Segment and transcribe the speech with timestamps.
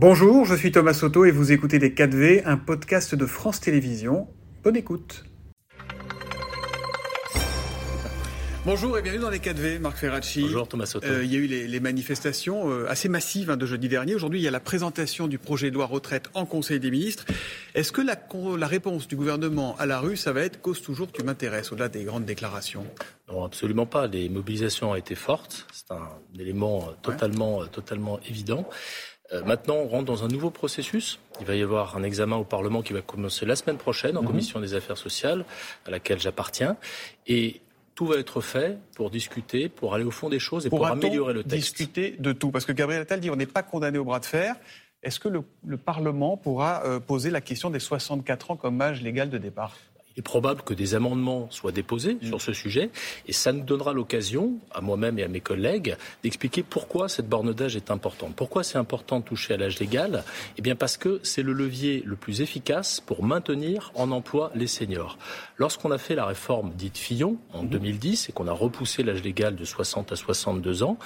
[0.00, 4.28] Bonjour, je suis Thomas Soto et vous écoutez Les 4V, un podcast de France Télévisions.
[4.62, 5.24] Bonne écoute.
[8.64, 10.42] Bonjour et bienvenue dans les 4V, Marc Ferracci.
[10.42, 11.04] Bonjour Thomas Soto.
[11.04, 14.14] Euh, il y a eu les, manifestations euh, assez massives hein, de jeudi dernier.
[14.14, 17.24] Aujourd'hui, il y a la présentation du projet de loi retraite en Conseil des ministres.
[17.74, 18.16] Est-ce que la,
[18.56, 21.88] la, réponse du gouvernement à la rue, ça va être cause toujours tu m'intéresses, au-delà
[21.88, 22.86] des grandes déclarations?
[23.28, 24.06] Non, absolument pas.
[24.06, 25.66] Les mobilisations ont été fortes.
[25.72, 26.08] C'est un
[26.38, 28.68] élément totalement, totalement évident.
[29.32, 31.18] Euh, maintenant, on rentre dans un nouveau processus.
[31.40, 34.22] Il va y avoir un examen au Parlement qui va commencer la semaine prochaine en
[34.22, 34.28] mhm.
[34.28, 35.44] commission des affaires sociales,
[35.86, 36.76] à laquelle j'appartiens.
[37.26, 37.60] Et
[37.94, 41.34] tout va être fait pour discuter, pour aller au fond des choses et pour améliorer
[41.34, 41.56] le texte.
[41.56, 42.50] discuter de tout?
[42.50, 44.54] Parce que Gabriel Attal dit on n'est pas condamné au bras de fer.
[45.02, 45.42] Est-ce que le,
[45.76, 49.76] Parlement pourra euh, poser la question des 64 ans comme âge légal de départ?
[50.18, 52.26] Est probable que des amendements soient déposés mm.
[52.26, 52.90] sur ce sujet
[53.26, 57.52] et ça nous donnera l'occasion, à moi-même et à mes collègues, d'expliquer pourquoi cette borne
[57.52, 58.34] d'âge est importante.
[58.34, 60.24] Pourquoi c'est important de toucher à l'âge légal?
[60.56, 64.66] Eh bien parce que c'est le levier le plus efficace pour maintenir en emploi les
[64.66, 65.18] seniors.
[65.56, 68.30] Lorsqu'on a fait la réforme dite Fillon en 2010 mm.
[68.30, 70.98] et qu'on a repoussé l'âge légal de 60 à 62 ans,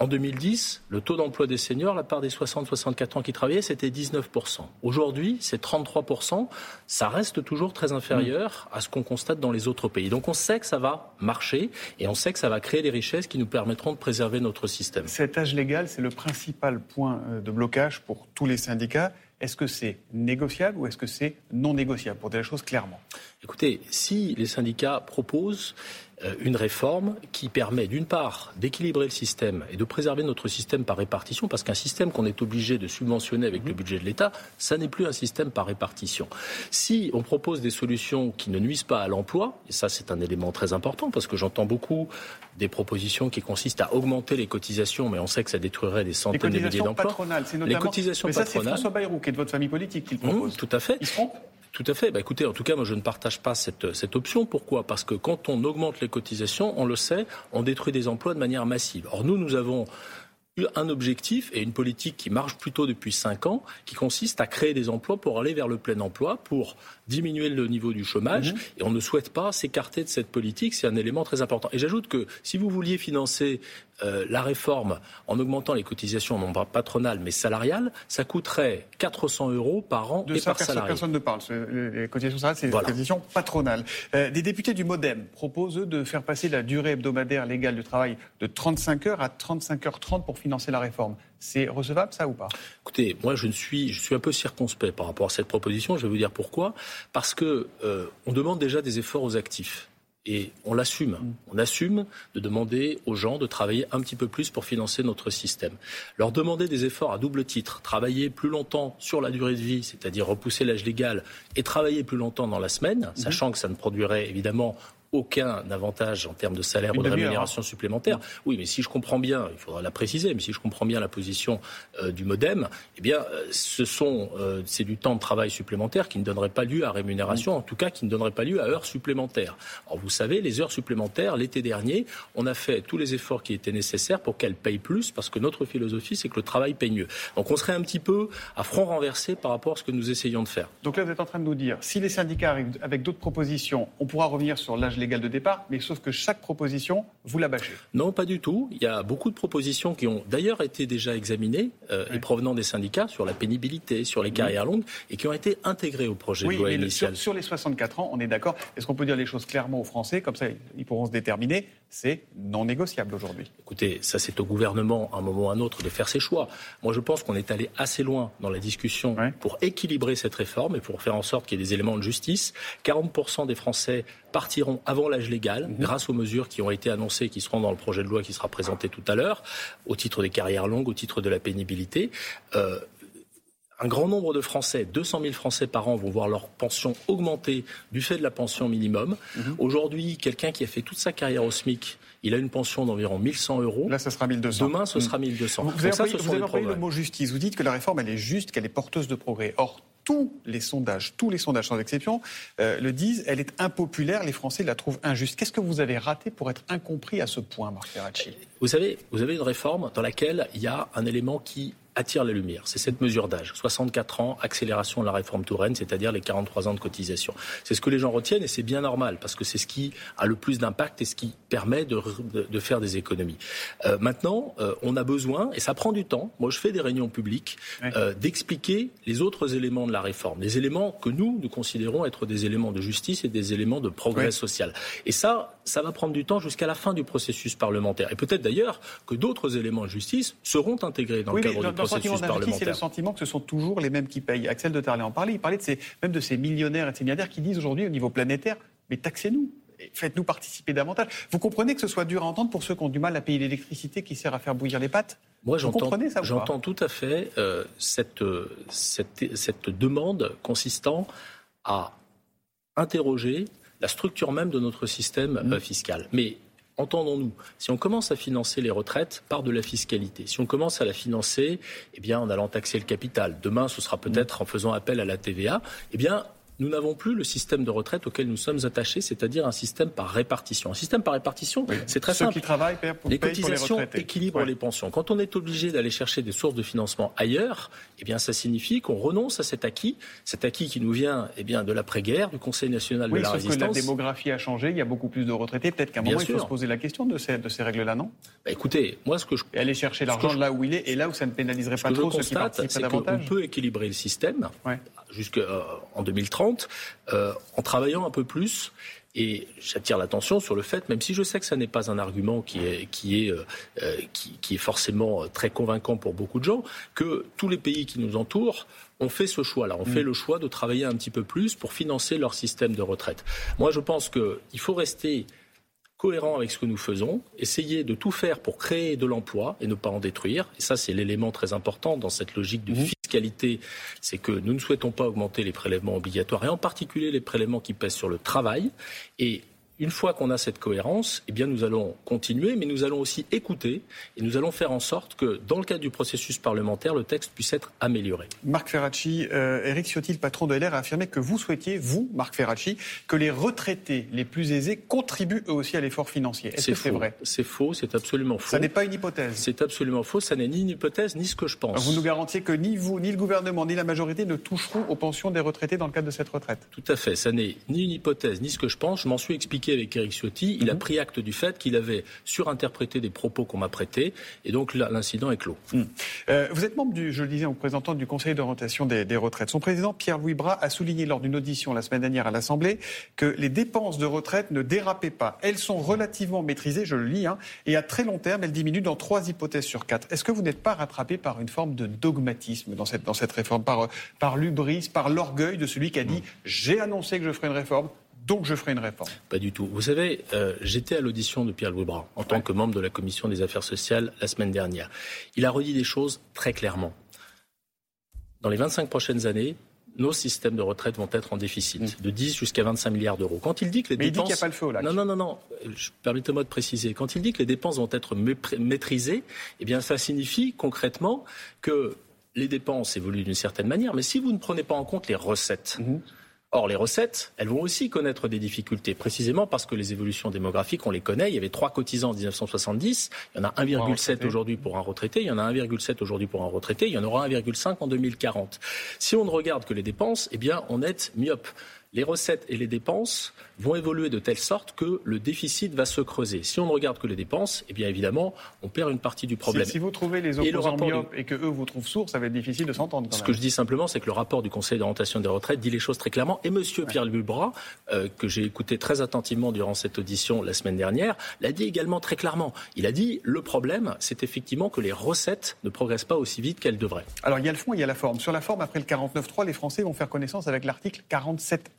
[0.00, 3.90] en 2010, le taux d'emploi des seniors, la part des 60-64 ans qui travaillaient, c'était
[3.90, 4.60] 19%.
[4.82, 6.46] Aujourd'hui, c'est 33%.
[6.86, 10.08] Ça reste toujours très inférieur à ce qu'on constate dans les autres pays.
[10.08, 12.90] Donc on sait que ça va marcher et on sait que ça va créer des
[12.90, 15.08] richesses qui nous permettront de préserver notre système.
[15.08, 19.12] Cet âge légal, c'est le principal point euh, de blocage pour tous les syndicats.
[19.40, 23.00] Est-ce que c'est négociable ou est-ce que c'est non négociable Pour dire les choses clairement?
[23.42, 25.74] Écoutez, si les syndicats proposent
[26.40, 30.96] une réforme qui permet d'une part d'équilibrer le système et de préserver notre système par
[30.96, 34.76] répartition, parce qu'un système qu'on est obligé de subventionner avec le budget de l'État, ça
[34.78, 36.28] n'est plus un système par répartition.
[36.70, 40.20] Si on propose des solutions qui ne nuisent pas à l'emploi, et ça c'est un
[40.20, 42.08] élément très important, parce que j'entends beaucoup
[42.56, 46.12] des propositions qui consistent à augmenter les cotisations, mais on sait que ça détruirait des
[46.12, 47.16] centaines de milliers d'emplois.
[47.66, 50.54] Les cotisations patronales, c'est François Bayrou qui est de votre famille politique qui le propose.
[50.54, 50.98] Mmh, tout à fait.
[51.00, 51.30] Ils seront
[51.72, 52.10] tout à fait.
[52.10, 54.46] Bah, écoutez, en tout cas, moi, je ne partage pas cette, cette option.
[54.46, 54.86] Pourquoi?
[54.86, 58.38] Parce que quand on augmente les cotisations, on le sait, on détruit des emplois de
[58.38, 59.08] manière massive.
[59.12, 59.86] Or, nous, nous avons
[60.74, 64.74] un objectif et une politique qui marche plutôt depuis cinq ans, qui consiste à créer
[64.74, 66.76] des emplois pour aller vers le plein emploi, pour
[67.06, 68.52] diminuer le niveau du chômage.
[68.52, 68.60] Mhm.
[68.78, 70.74] Et on ne souhaite pas s'écarter de cette politique.
[70.74, 71.68] C'est un élément très important.
[71.72, 73.60] Et j'ajoute que si vous vouliez financer
[74.02, 79.50] euh, la réforme en augmentant les cotisations non pas patronales mais salariales, ça coûterait 400
[79.50, 80.88] euros par an et par salarié.
[80.88, 81.40] Personne ne parle.
[81.50, 83.84] Les cotisations salariales, c'est les cotisations patronales.
[84.14, 88.16] Euh, des députés du MoDem proposent de faire passer la durée hebdomadaire légale du travail
[88.40, 91.16] de 35 heures à 35 h 30 pour financer la réforme.
[91.40, 92.48] C'est recevable ça ou pas?
[92.82, 95.96] Écoutez, moi je suis, je suis un peu circonspect par rapport à cette proposition.
[95.96, 96.74] Je vais vous dire pourquoi.
[97.12, 99.88] Parce que euh, on demande déjà des efforts aux actifs.
[100.26, 101.12] Et on l'assume.
[101.12, 101.34] Mm.
[101.52, 105.30] On assume de demander aux gens de travailler un petit peu plus pour financer notre
[105.30, 105.72] système.
[106.16, 109.82] Leur demander des efforts à double titre, travailler plus longtemps sur la durée de vie,
[109.82, 111.24] c'est-à-dire repousser l'âge légal,
[111.56, 113.20] et travailler plus longtemps dans la semaine, mm-hmm.
[113.20, 114.76] sachant que ça ne produirait évidemment
[115.12, 118.18] aucun avantage en termes de salaire ou de rémunération supplémentaire.
[118.44, 121.00] Oui, mais si je comprends bien, il faudra la préciser, mais si je comprends bien
[121.00, 121.60] la position
[122.02, 126.08] euh, du MoDem, eh bien, euh, ce sont, euh, c'est du temps de travail supplémentaire
[126.08, 128.60] qui ne donnerait pas lieu à rémunération, en tout cas qui ne donnerait pas lieu
[128.60, 129.56] à heures supplémentaires.
[129.86, 133.54] Alors, vous savez, les heures supplémentaires, l'été dernier, on a fait tous les efforts qui
[133.54, 136.90] étaient nécessaires pour qu'elles payent plus, parce que notre philosophie, c'est que le travail paye
[136.90, 137.08] mieux.
[137.36, 140.10] Donc, on serait un petit peu à front renversé par rapport à ce que nous
[140.10, 140.68] essayons de faire.
[140.82, 143.18] Donc là, vous êtes en train de nous dire, si les syndicats arrivent avec d'autres
[143.18, 147.38] propositions, on pourra revenir sur l'âge légal de départ, mais sauf que chaque proposition, vous
[147.38, 147.72] la bâchez.
[147.94, 148.68] Non, pas du tout.
[148.72, 152.54] Il y a beaucoup de propositions qui ont d'ailleurs été déjà examinées euh, et provenant
[152.54, 156.14] des syndicats sur la pénibilité, sur les carrières longues et qui ont été intégrées au
[156.14, 157.14] projet de loi initial.
[157.16, 158.56] Sur, sur, les 64 ans, on est d'accord.
[158.76, 160.20] Est-ce qu'on peut dire les choses clairement aux Français?
[160.20, 161.66] Comme ça, ils pourront se déterminer.
[161.90, 163.50] C'est non négociable aujourd'hui.
[163.60, 166.20] Écoutez, ça c'est au gouvernement, à un moment ou à un autre, de faire ses
[166.20, 166.48] choix.
[166.82, 170.76] Moi, je pense qu'on est allé assez loin dans la discussion pour équilibrer cette réforme
[170.76, 172.52] et pour faire en sorte qu'il y ait des éléments de justice.
[172.84, 175.76] 40% des Français partiront avant l'âge légal mhm.
[175.78, 178.22] grâce aux mesures qui ont été annoncées et qui seront dans le projet de loi
[178.22, 179.42] qui sera présenté tout à l'heure,
[179.86, 182.10] au titre des carrières longues, au titre de la pénibilité.
[182.54, 182.80] Euh,
[183.80, 187.64] un grand nombre de Français, 200 000 Français par an, vont voir leur pension augmenter
[187.92, 189.16] du fait de la pension minimum.
[189.36, 189.56] Mhm.
[189.58, 193.18] Aujourd'hui, quelqu'un qui a fait toute sa carrière au SMIC, il a une pension d'environ
[193.18, 193.88] 1100 euros.
[193.88, 194.66] Là, ça sera 1200.
[194.66, 195.62] Demain, ce sera 1200.
[195.62, 197.30] Vous, avez, employé, le mot justice.
[197.30, 199.54] Vous dites que la réforme, elle est juste, qu'elle est porteuse de progrès.
[199.56, 202.22] Or, tous les sondages, tous les sondages sans exception,
[202.60, 205.38] euh, le disent, elle est impopulaire, les Français la trouvent injuste.
[205.38, 208.30] Qu'est-ce que vous avez raté pour être incompris à ce point, Marc Ferracci?
[208.60, 212.22] Vous savez, vous avez une réforme dans laquelle il y a un élément qui attire
[212.22, 212.62] la lumière.
[212.64, 213.52] C'est cette mesure d'âge.
[213.54, 217.34] 64 ans, accélération de la réforme Touraine, c'est-à-dire les 43 ans de cotisation.
[217.64, 219.92] C'est ce que les gens retiennent et c'est bien normal parce que c'est ce qui
[220.16, 222.00] a le plus d'impact et ce qui permet de,
[222.32, 223.36] de, faire des économies.
[223.84, 226.80] Euh, maintenant, euh, on a besoin, et ça prend du temps, moi je fais des
[226.80, 230.38] réunions publiques, euh, d'expliquer les autres éléments de la réforme.
[230.38, 233.88] Des éléments que nous, nous considérons être des éléments de justice et des éléments de
[233.88, 234.72] progrès social.
[235.04, 238.10] Et ça, ça va prendre du temps jusqu'à la fin du processus parlementaire.
[238.10, 242.20] Et peut-être d'ailleurs que d'autres éléments de justice seront intégrés dans le cadre du processus
[242.20, 242.54] parlementaire.
[242.58, 244.48] C'est le sentiment que ce sont toujours les mêmes qui payent.
[244.48, 245.34] Axel de Tarlet en parlait.
[245.34, 247.86] Il parlait de ces, même de ces millionnaires et de ces milliardaires qui disent aujourd'hui
[247.86, 248.56] au niveau planétaire,
[248.90, 249.50] mais taxez-nous
[249.92, 251.06] faites-nous participer davantage.
[251.30, 253.20] Vous comprenez que ce soit dur à entendre pour ceux qui ont du mal à
[253.20, 255.90] payer l'électricité qui sert à faire bouillir les pâtes Moi, j'entends,
[256.22, 258.24] j'entends tout à fait euh, cette,
[258.68, 261.06] cette, cette demande consistant
[261.64, 261.92] à
[262.76, 263.44] interroger
[263.80, 265.52] la structure même de notre système mmh.
[265.52, 266.08] euh, fiscal.
[266.12, 266.38] Mais
[266.76, 270.80] entendons-nous, si on commence à financer les retraites par de la fiscalité, si on commence
[270.80, 271.60] à la financer
[271.94, 274.42] eh bien, en allant taxer le capital, demain ce sera peut-être mmh.
[274.42, 276.24] en faisant appel à la TVA, eh bien,
[276.58, 280.08] nous n'avons plus le système de retraite auquel nous sommes attachés, c'est-à-dire un système par
[280.08, 280.70] répartition.
[280.70, 282.40] Un système par répartition, c'est très simple.
[283.08, 284.90] Les cotisations équilibrent les pensions.
[284.90, 287.70] Quand on est obligé d'aller chercher des sources de financement ailleurs,
[288.00, 291.44] eh bien, ça signifie qu'on renonce à cet acquis, cet acquis qui nous vient eh
[291.44, 293.56] bien, de l'après-guerre, du Conseil national de la sauf résistance.
[293.56, 295.70] Que la démographie a changé, il y a beaucoup plus de retraités.
[295.70, 298.10] Peut-être qu'à un moment, il faut se poser la question de ces, règles-là, non?
[298.44, 299.44] Bah, écoutez, moi, ce que je.
[299.54, 301.92] Et aller chercher l'argent là où il est et là où ça ne pénaliserait pas
[301.92, 303.20] trop constate, ceux qui participent à davantage.
[303.24, 304.48] On peut équilibrer le système
[305.10, 306.47] jusqu'en euh, 2030
[307.12, 308.72] euh, en travaillant un peu plus.
[309.14, 311.98] Et j'attire l'attention sur le fait, même si je sais que ce n'est pas un
[311.98, 313.44] argument qui est, qui, est, euh,
[313.82, 316.62] euh, qui, est forcément très convaincant pour beaucoup de gens,
[316.94, 318.66] que tous les pays qui nous entourent
[319.00, 319.76] ont fait ce choix-là.
[319.80, 319.92] On mm.
[319.92, 323.24] fait le choix de travailler un petit peu plus pour financer leur système de retraite.
[323.58, 325.26] Moi, je pense qu'il faut rester
[325.96, 329.66] cohérent avec ce que nous faisons, essayer de tout faire pour créer de l'emploi et
[329.66, 330.48] ne pas en détruire.
[330.56, 333.60] Et ça, c'est l'élément très important dans cette logique du mmh fiscalité.
[334.00, 337.60] C'est que nous ne souhaitons pas augmenter les prélèvements obligatoires et en particulier les prélèvements
[337.60, 338.70] qui pèsent sur le travail.
[339.78, 343.26] Une fois qu'on a cette cohérence, eh bien, nous allons continuer, mais nous allons aussi
[343.30, 343.82] écouter
[344.16, 347.32] et nous allons faire en sorte que, dans le cadre du processus parlementaire, le texte
[347.34, 348.28] puisse être amélioré.
[348.44, 352.08] Marc Ferracci, euh, Eric Ciotti, le patron de LR, a affirmé que vous souhaitiez, vous,
[352.14, 352.76] Marc Ferracci,
[353.06, 356.52] que les retraités les plus aisés contribuent eux aussi à l'effort financier.
[356.54, 357.14] Est-ce que c'est vrai?
[357.22, 358.50] C'est faux, c'est absolument faux.
[358.50, 359.34] Ça n'est pas une hypothèse.
[359.36, 361.84] C'est absolument faux, ça n'est ni une hypothèse ni ce que je pense.
[361.84, 364.96] vous nous garantiez que ni vous, ni le gouvernement, ni la majorité ne toucheront aux
[364.96, 367.84] pensions des retraités dans le cadre de cette retraite Tout à fait, ça n'est ni
[367.84, 369.02] une hypothèse ni ce que je pense.
[369.02, 370.78] Je m'en suis expliqué avec Eric Ciotti il a mhm.
[370.78, 374.12] pris acte du fait qu'il avait surinterprété des propos qu'on m'a prêtés,
[374.44, 375.56] et donc l'incident est clos.
[375.72, 375.86] Mhm.
[376.28, 379.16] Euh, vous êtes membre, du, je le disais, en représentant du Conseil d'orientation des, des,
[379.16, 379.50] retraites.
[379.50, 382.78] Son président, Pierre-Louis Bras, a souligné lors d'une audition la semaine dernière à l'Assemblée
[383.16, 385.38] que les dépenses de retraite ne dérapaient pas.
[385.42, 388.82] Elles sont relativement maîtrisées, je le lis, hein, et à très long terme, elles diminuent
[388.82, 390.10] dans trois hypothèses sur quatre.
[390.12, 393.32] Est-ce que vous n'êtes pas rattrapé par une forme de dogmatisme dans cette, dans cette
[393.32, 393.88] réforme, par,
[394.18, 397.54] par l'ubris, par l'orgueil de celui qui a dit j'ai annoncé que je ferai une
[397.54, 397.88] réforme,
[398.28, 399.10] donc je ferai une réforme.
[399.30, 399.66] Pas du tout.
[399.66, 402.80] Vous savez, euh, j'étais à l'audition de Pierre Louis Bras en tant que membre de
[402.80, 404.90] la commission des affaires sociales la semaine dernière.
[405.34, 406.92] Il a redit des choses très clairement.
[408.42, 409.56] Dans les 25 prochaines années,
[409.96, 412.02] nos systèmes de retraite vont être en déficit, mm.
[412.02, 413.40] de 10 jusqu'à 25 milliards d'euros.
[413.42, 414.28] Quand il dit que les Mais dépenses...
[414.28, 414.84] il dit qu'il n'y a pas le feu au lac.
[414.84, 415.38] Non, non, non, non.
[416.02, 416.92] Permettez-moi de préciser.
[416.92, 419.24] Quand il dit que les dépenses vont être maîtrisées,
[419.58, 421.24] eh bien, ça signifie concrètement
[421.62, 421.96] que
[422.36, 425.16] les dépenses évoluent d'une certaine manière, mais si vous ne prenez pas en compte les
[425.16, 426.00] recettes, mm-hmm.
[426.50, 430.86] Or, les recettes, elles vont aussi connaître des difficultés, précisément parce que les évolutions démographiques,
[430.86, 431.30] on les connaît.
[431.30, 434.80] Il y avait trois cotisants en 1970, il y en a 1,7 aujourd'hui pour un
[434.80, 437.76] retraité, il y en a 1,7 aujourd'hui pour un retraité, il y en aura 1,5
[437.80, 438.60] en 2040.
[438.98, 441.48] Si on ne regarde que les dépenses, eh bien, on est myope
[441.92, 446.00] les recettes et les dépenses vont évoluer de telle sorte que le déficit va se
[446.00, 446.42] creuser.
[446.42, 449.36] Si on ne regarde que les dépenses, eh bien évidemment, on perd une partie du
[449.36, 449.64] problème.
[449.64, 452.26] Si, vous trouvez les opposants et myopes et que eux vous trouvent sourds, ça va
[452.26, 453.12] être difficile de s'entendre.
[453.12, 455.70] Ce que je dis simplement, c'est que le rapport du Conseil d'orientation des retraites dit
[455.70, 456.40] les choses très clairement.
[456.44, 457.52] Et Monsieur Pierre Lubras,
[457.92, 462.00] euh, que j'ai écouté très attentivement durant cette audition la semaine dernière, l'a dit également
[462.00, 462.52] très clairement.
[462.76, 466.60] Il a dit le problème, c'est effectivement que les recettes ne progressent pas aussi vite
[466.60, 467.06] qu'elles devraient.
[467.22, 468.20] Alors il y a le fond, il y a la forme.
[468.20, 471.70] Sur la forme, après le 49.3, les Français vont faire connaissance avec l'article 47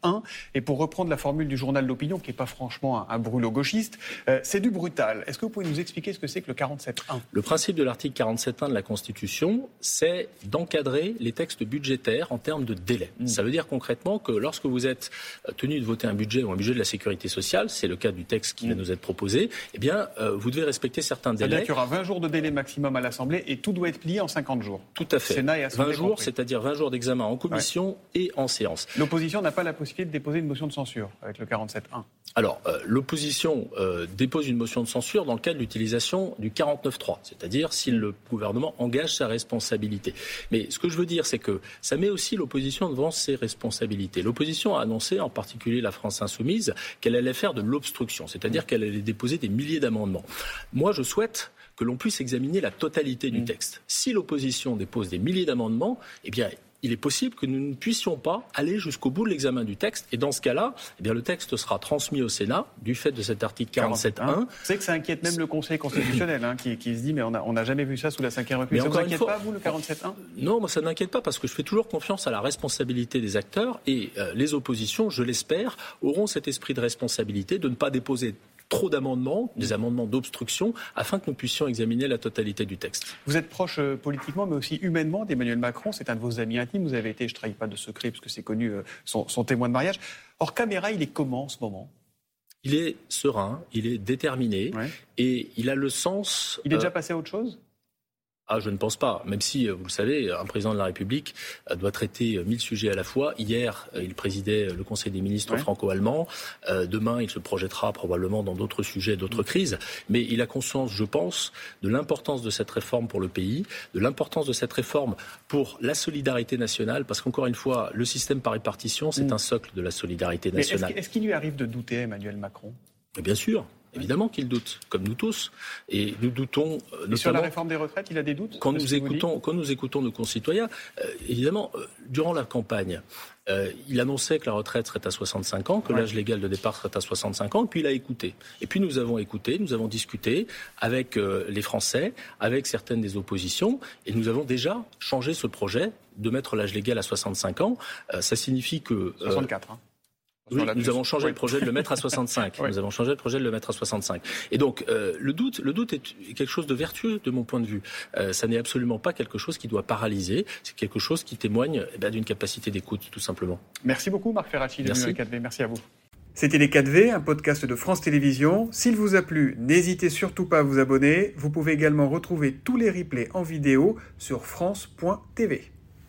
[0.53, 3.99] et pour reprendre la formule du journal L'Opinion, qui n'est pas franchement un, brûlot gauchiste,
[4.27, 5.23] euh, c'est du brutal.
[5.27, 7.83] Est-ce que vous pouvez nous expliquer ce que c'est que le 47.1 Le principe de
[7.83, 13.11] l'article 47.1 de la Constitution, c'est d'encadrer les textes budgétaires en termes de délai.
[13.19, 13.27] Mm.
[13.27, 15.11] Ça veut dire concrètement que lorsque vous êtes
[15.47, 17.95] euh, tenu de voter un budget ou un budget de la sécurité sociale, c'est le
[17.95, 18.77] cas du texte qui va mm.
[18.77, 21.49] nous être proposé, eh bien, euh, vous devez respecter certains délais.
[21.49, 23.99] C'est-à-dire qu'il y aura 20 jours de délai maximum à l'Assemblée et tout doit être
[23.99, 24.81] plié en 50 jours.
[24.93, 25.41] Tout à fait.
[25.41, 28.87] 20 jours, c'est-à-dire 20 jours d'examen en commission et en séance.
[28.97, 32.03] L'opposition n'a pas la possibilité de déposer une motion de censure avec le 47.1
[32.35, 36.51] alors, euh, l'opposition euh, dépose une motion de censure dans le cadre de l'utilisation du
[36.51, 40.13] 49.3, c'est-à-dire si le gouvernement engage sa responsabilité.
[40.51, 44.21] Mais ce que je veux dire, c'est que ça met aussi l'opposition devant ses responsabilités.
[44.21, 48.83] L'opposition a annoncé, en particulier la France insoumise, qu'elle allait faire de l'obstruction, c'est-à-dire qu'elle
[48.83, 50.23] allait déposer des milliers d'amendements.
[50.71, 53.45] Moi, je souhaite que l'on puisse examiner la totalité du mmh.
[53.45, 53.81] texte.
[53.87, 56.49] Si l'opposition dépose des milliers d'amendements, eh bien,
[56.83, 60.07] il est possible que nous ne puissions pas aller jusqu'au bout de l'examen du texte.
[60.11, 63.21] Et dans ce cas-là, eh bien, le texte sera transmis au Sénat du fait de
[63.21, 64.47] cet article 47.1.
[64.63, 67.63] C'est que ça inquiète même le Conseil constitutionnel, hein, qui, se dit mais on n'a
[67.63, 68.81] jamais vu ça sous la Ve République.
[68.81, 71.39] ça ne vous inquiète pas, vous, le 47.1 Non, moi, ça ne m'inquiète pas parce
[71.39, 75.23] que je fais toujours confiance à la responsabilité des acteurs et euh, les oppositions, je
[75.23, 78.35] l'espère, auront cet esprit de responsabilité de ne pas déposer
[78.69, 83.15] trop d'amendements, des amendements d'obstruction, afin que nous puissions examiner la totalité du texte.
[83.25, 85.91] Vous êtes proche euh, politiquement, mais aussi humainement d'Emmanuel Macron.
[85.91, 86.83] C'est un de vos amis intimes.
[86.83, 89.25] Vous avez été, je ne trahis pas de secret, parce que c'est connu, euh, son,
[89.43, 89.99] témoin de mariage.
[90.39, 91.89] Hors caméra, il est comment en ce moment?
[92.63, 94.71] Il est serein, il est déterminé
[95.17, 96.59] et il a le sens.
[96.65, 97.57] Il est déjà euh, passé à autre chose?
[98.51, 99.21] Ah, je ne pense pas.
[99.25, 101.35] Même si, euh, vous le savez, un président de la République
[101.69, 103.35] euh, doit traiter euh, mille sujets à la fois.
[103.37, 106.27] Hier, il présidait le Conseil des ministres franco-allemand.
[106.67, 109.77] Demain, il se projettera probablement dans d'autres sujets, d'autres crises.
[110.09, 111.53] Mais il a conscience, je pense,
[111.83, 115.15] de l'importance de cette réforme pour le pays, de l'importance de cette réforme
[115.47, 117.05] pour la solidarité nationale.
[117.05, 119.33] Parce qu'encore une fois, le système par répartition, c'est mm.
[119.33, 120.93] un socle de la solidarité nationale.
[120.95, 122.73] Est-ce qu'il lui arrive de douter, Emmanuel Macron?
[123.21, 123.65] Bien sûr.
[123.93, 125.51] Évidemment qu'il doute, comme nous tous.
[125.89, 126.77] Et nous doutons.
[126.93, 129.71] Euh, sur la réforme des retraites, il a des doutes Quand, nous écoutons, quand nous
[129.71, 130.69] écoutons nos concitoyens,
[130.99, 133.01] euh, évidemment, euh, durant la campagne,
[133.87, 136.95] il annonçait que la retraite serait à 65 ans, que l'âge légal de départ serait
[136.95, 138.35] à 65 ans, et puis il a écouté.
[138.61, 140.45] Et puis nous avons écouté, nous avons discuté
[140.77, 146.29] avec les Français, avec certaines des oppositions, et nous avons déjà changé ce projet de
[146.29, 147.77] mettre l'âge légal à 65 ans.
[148.19, 149.15] ça signifie que...
[149.17, 149.79] 64, hein
[150.75, 152.59] nous avons changé le projet de le mettre à 65.
[152.59, 154.21] Nous avons changé le projet de le mettre à 65.
[154.51, 157.59] Et donc, euh, le doute, le doute est quelque chose de vertueux de mon point
[157.59, 157.81] de vue.
[158.17, 160.45] Euh, ça n'est absolument pas quelque chose qui doit paralyser.
[160.63, 163.59] C'est quelque chose qui témoigne eh d'une capacité d'écoute, tout simplement.
[163.83, 165.07] Merci beaucoup, Marc Ferracci, de Merci.
[165.09, 165.39] 4V.
[165.39, 165.77] Merci à vous.
[166.33, 168.69] C'était Les 4V, un podcast de France Télévisions.
[168.71, 171.33] S'il vous a plu, n'hésitez surtout pas à vous abonner.
[171.35, 175.71] Vous pouvez également retrouver tous les replays en vidéo sur France.tv.